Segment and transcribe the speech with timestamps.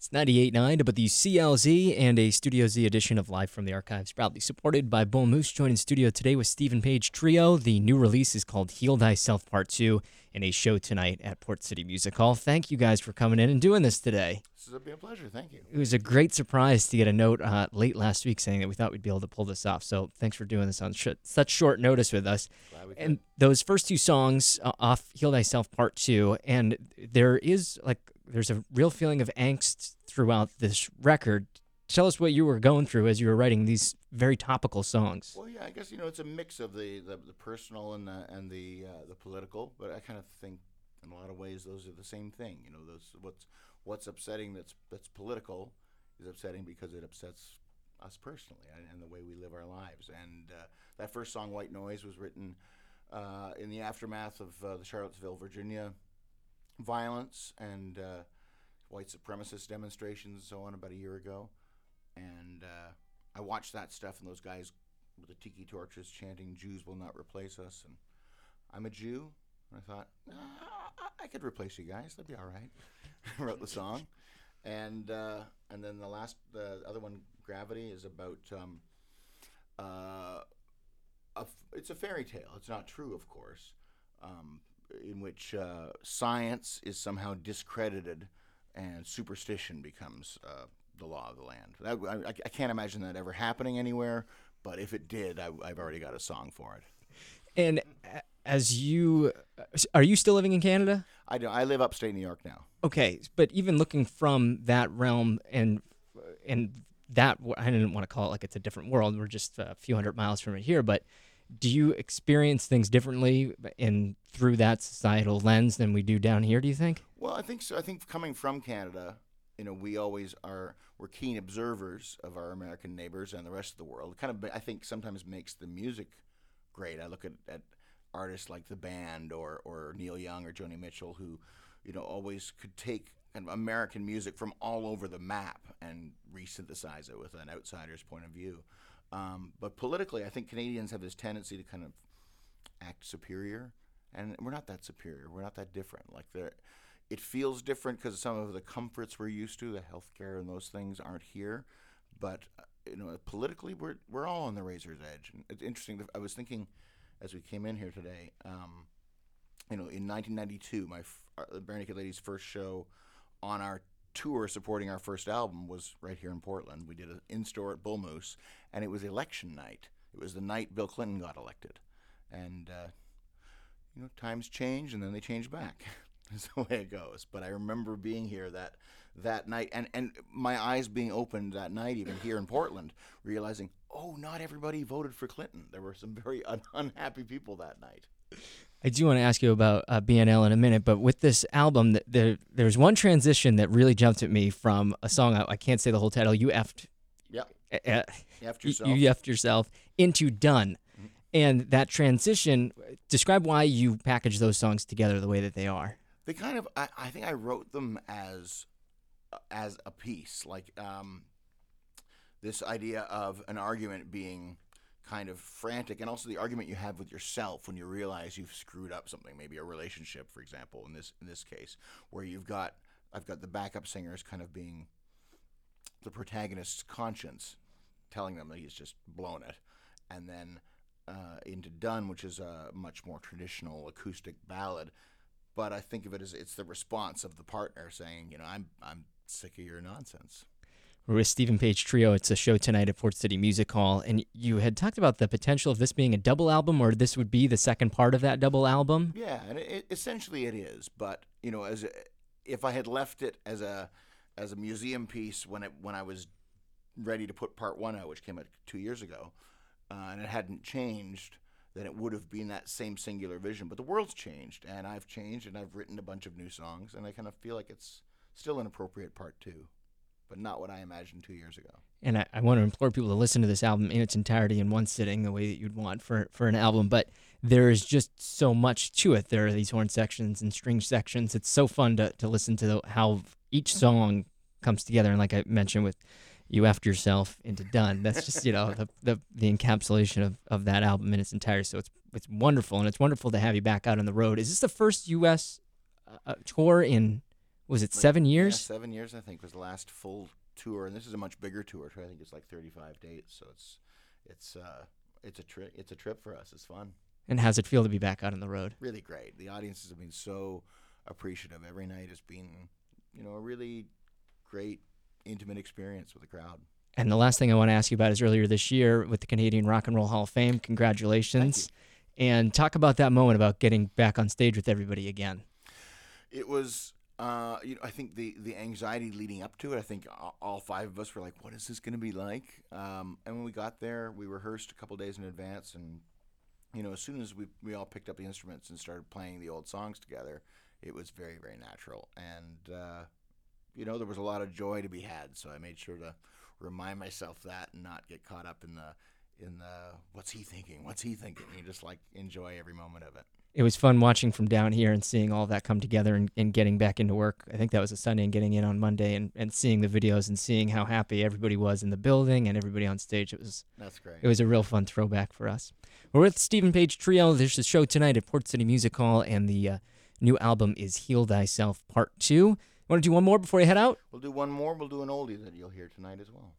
[0.00, 4.88] It's 98.9 CLZ and a Studio Z edition of Live from the Archives, proudly supported
[4.88, 5.52] by Bull Moose.
[5.52, 7.58] Joined in studio today with Steven Page Trio.
[7.58, 10.00] The new release is called Heal Thyself Part 2
[10.32, 12.34] in a show tonight at Port City Music Hall.
[12.34, 14.40] Thank you guys for coming in and doing this today.
[14.56, 15.28] This has been a pleasure.
[15.28, 15.60] Thank you.
[15.70, 18.68] It was a great surprise to get a note uh, late last week saying that
[18.68, 19.82] we thought we'd be able to pull this off.
[19.82, 22.48] So thanks for doing this on sh- such short notice with us.
[22.70, 27.36] Glad we And those first two songs uh, off Heal Thyself Part 2, and there
[27.36, 27.98] is like,
[28.32, 31.46] there's a real feeling of angst throughout this record.
[31.88, 35.34] Tell us what you were going through as you were writing these very topical songs.
[35.36, 38.06] Well, yeah, I guess you know it's a mix of the, the, the personal and
[38.06, 40.60] the and the uh, the political, but I kind of think
[41.02, 42.58] in a lot of ways those are the same thing.
[42.64, 43.46] You know, those what's
[43.84, 45.72] what's upsetting that's that's political
[46.20, 47.56] is upsetting because it upsets
[48.02, 50.10] us personally and, and the way we live our lives.
[50.22, 50.66] And uh,
[50.98, 52.54] that first song, "White Noise," was written
[53.12, 55.92] uh, in the aftermath of uh, the Charlottesville, Virginia
[56.84, 58.22] violence and uh,
[58.88, 61.48] white supremacist demonstrations and so on about a year ago.
[62.16, 62.92] And uh,
[63.34, 64.72] I watched that stuff and those guys
[65.18, 67.96] with the tiki torches chanting "Jews will not replace us," and
[68.72, 69.30] I'm a Jew.
[69.70, 72.14] And I thought, nah, I- I could replace you guys.
[72.14, 72.70] That'd be all right.
[73.38, 74.06] I wrote the song,
[74.64, 75.40] and uh,
[75.70, 78.80] and then the last, the other one, "Gravity," is about um,
[79.78, 80.40] uh,
[81.36, 82.50] a f it's a fairy tale.
[82.56, 83.72] It's not true, of course,
[84.22, 84.60] um,
[85.08, 88.28] in which uh, science is somehow discredited
[88.74, 90.66] and superstition becomes uh,
[90.98, 91.74] the law of the land.
[91.80, 94.26] That, I, I can't imagine that ever happening anywhere,
[94.62, 96.82] but if it did, I, I've already got a song for it.
[97.56, 97.80] And
[98.46, 99.32] as you,
[99.94, 101.04] are you still living in Canada?
[101.26, 102.66] I, do, I live upstate New York now.
[102.82, 105.82] Okay, but even looking from that realm and
[106.46, 109.18] and that I didn't want to call it like it's a different world.
[109.18, 111.02] We're just a few hundred miles from it here, but
[111.58, 116.60] do you experience things differently in through that societal lens than we do down here?
[116.60, 117.02] Do you think?
[117.18, 117.76] Well, I think so.
[117.76, 119.16] I think coming from Canada,
[119.58, 123.72] you know, we always are we're keen observers of our American neighbors and the rest
[123.72, 124.16] of the world.
[124.18, 126.08] Kind of, I think, sometimes makes the music
[126.72, 127.00] great.
[127.00, 127.62] I look at, at
[128.12, 131.38] artists like the band or or Neil Young or Joni Mitchell who,
[131.84, 137.18] you know, always could take American music from all over the map and resynthesize it
[137.18, 138.62] with an outsider's point of view.
[139.12, 141.92] Um, but politically, I think Canadians have this tendency to kind of
[142.80, 143.72] act superior,
[144.14, 145.28] and we're not that superior.
[145.30, 146.12] We're not that different.
[146.12, 146.52] Like there,
[147.08, 150.68] it feels different because some of the comforts we're used to, the healthcare and those
[150.68, 151.64] things, aren't here.
[152.18, 155.32] But uh, you know, politically, we're we're all on the razor's edge.
[155.34, 156.00] And it's interesting.
[156.14, 156.68] I was thinking
[157.20, 158.32] as we came in here today.
[158.44, 158.86] Um,
[159.70, 161.00] you know, in 1992, my
[161.38, 162.86] uh, Bare Ladies' first show
[163.42, 163.82] on our
[164.14, 166.86] tour supporting our first album was right here in Portland.
[166.88, 168.36] We did an in-store at Bull Moose,
[168.72, 169.88] and it was election night.
[170.12, 171.78] It was the night Bill Clinton got elected,
[172.32, 172.88] and uh,
[173.94, 175.84] you know, times change and then they change back.
[176.30, 177.26] That's the way it goes.
[177.30, 178.74] But I remember being here that
[179.16, 182.92] that night, and and my eyes being opened that night, even here in Portland,
[183.24, 185.66] realizing, oh, not everybody voted for Clinton.
[185.70, 188.06] There were some very un- unhappy people that night.
[188.82, 191.44] I do want to ask you about uh, BNL in a minute, but with this
[191.52, 195.44] album, th- there there's one transition that really jumped at me from a song I,
[195.48, 196.34] I can't say the whole title.
[196.34, 196.86] You effed,
[197.30, 197.52] Yep.
[197.86, 198.02] uh,
[198.40, 198.88] you, yourself.
[198.88, 200.78] you effed yourself into done,
[201.34, 202.72] and that transition.
[203.10, 205.98] Describe why you package those songs together the way that they are.
[206.24, 208.66] they kind of I, I think I wrote them as
[209.50, 211.22] as a piece like um,
[212.42, 214.56] this idea of an argument being
[215.10, 218.52] kind of frantic and also the argument you have with yourself when you realize you've
[218.52, 221.76] screwed up something maybe a relationship for example in this in this case
[222.10, 222.74] where you've got
[223.12, 224.86] I've got the backup singers kind of being
[226.04, 227.56] the protagonist's conscience
[228.10, 229.56] telling them that he's just blown it
[230.08, 230.60] and then
[231.08, 234.92] uh, into done which is a much more traditional acoustic ballad
[235.56, 238.44] but I think of it as it's the response of the partner saying, you know,
[238.46, 240.44] I'm I'm sick of your nonsense.
[241.10, 242.12] With Steven Page Trio.
[242.12, 245.26] It's a show tonight at Port City Music Hall, and you had talked about the
[245.26, 248.20] potential of this being a double album, or this would be the second part of
[248.20, 249.12] that double album.
[249.16, 250.88] Yeah, and it, essentially it is.
[250.88, 251.84] But you know, as
[252.44, 253.90] if I had left it as a
[254.38, 256.28] as a museum piece when it when I was
[256.96, 259.32] ready to put part one out, which came out two years ago,
[259.90, 261.38] uh, and it hadn't changed,
[261.74, 263.66] then it would have been that same singular vision.
[263.66, 266.94] But the world's changed, and I've changed, and I've written a bunch of new songs,
[266.94, 268.02] and I kind of feel like it's
[268.32, 269.66] still an appropriate part two,
[270.30, 271.70] but not what I imagined two years ago.
[272.02, 274.58] and I, I want to implore people to listen to this album in its entirety
[274.60, 276.88] in one sitting, the way that you'd want for for an album.
[276.88, 277.10] But
[277.42, 279.28] there is just so much to it.
[279.28, 281.34] There are these horn sections and string sections.
[281.34, 284.24] It's so fun to to listen to the, how each song
[284.62, 285.10] comes together.
[285.10, 285.96] And like I mentioned with
[286.48, 288.02] you after yourself into done.
[288.02, 291.64] That's just you know the the, the encapsulation of, of that album in its entirety.
[291.64, 294.38] So it's it's wonderful, and it's wonderful to have you back out on the road.
[294.38, 295.60] Is this the first U.S.
[296.26, 297.22] Uh, tour in
[297.70, 298.60] Was it seven yeah, years?
[298.60, 301.62] seven years, I think, was the last full tour, and this is a much bigger
[301.62, 301.88] tour.
[301.88, 302.00] Too.
[302.00, 303.78] I think it's like 35 dates, so it's
[304.26, 304.84] it's uh
[305.22, 305.72] it's a trip.
[305.76, 306.50] It's a trip for us.
[306.52, 306.92] It's fun,
[307.28, 308.74] And how's it feel to be back out on the road?
[308.80, 309.38] really great.
[309.38, 310.62] The audiences have been so
[311.06, 311.60] appreciative.
[311.66, 312.68] Every night has been,
[313.14, 313.86] you know, a really
[314.50, 314.80] great
[315.24, 316.60] intimate experience with the crowd.
[316.96, 319.20] And the last thing I want to ask you about is earlier this year with
[319.20, 320.58] the Canadian Rock and Roll Hall of Fame.
[320.58, 321.70] Congratulations.
[322.18, 325.42] And talk about that moment about getting back on stage with everybody again.
[326.30, 329.78] It was, uh, you know, I think the the anxiety leading up to it.
[329.78, 330.06] I think
[330.40, 333.36] all, five of us were like, "What is this going to be like?" Um, and
[333.36, 336.00] when we got there, we rehearsed a couple days in advance, and
[336.74, 339.38] you know, as soon as we we all picked up the instruments and started playing
[339.38, 340.40] the old songs together,
[340.80, 343.04] it was very very natural, and uh,
[343.76, 345.36] you know, there was a lot of joy to be had.
[345.36, 346.14] So I made sure to
[346.58, 348.94] remind myself that and not get caught up in the
[349.44, 350.84] in the what's he thinking?
[350.84, 351.44] What's he thinking?
[351.54, 353.24] You just like enjoy every moment of it.
[353.52, 356.52] It was fun watching from down here and seeing all that come together and, and
[356.52, 357.44] getting back into work.
[357.52, 359.88] I think that was a Sunday and getting in on Monday and, and seeing the
[359.88, 363.32] videos and seeing how happy everybody was in the building and everybody on stage.
[363.32, 364.18] It was That's great.
[364.22, 365.72] It was a real fun throwback for us.
[366.12, 367.32] We're with Steven Page Trio.
[367.32, 369.78] There's a show tonight at Port City Music Hall, and the uh,
[370.20, 372.56] new album is Heal Thyself Part 2.
[372.88, 373.98] Want to do one more before you head out?
[374.10, 374.74] We'll do one more.
[374.74, 376.54] We'll do an oldie that you'll hear tonight as well.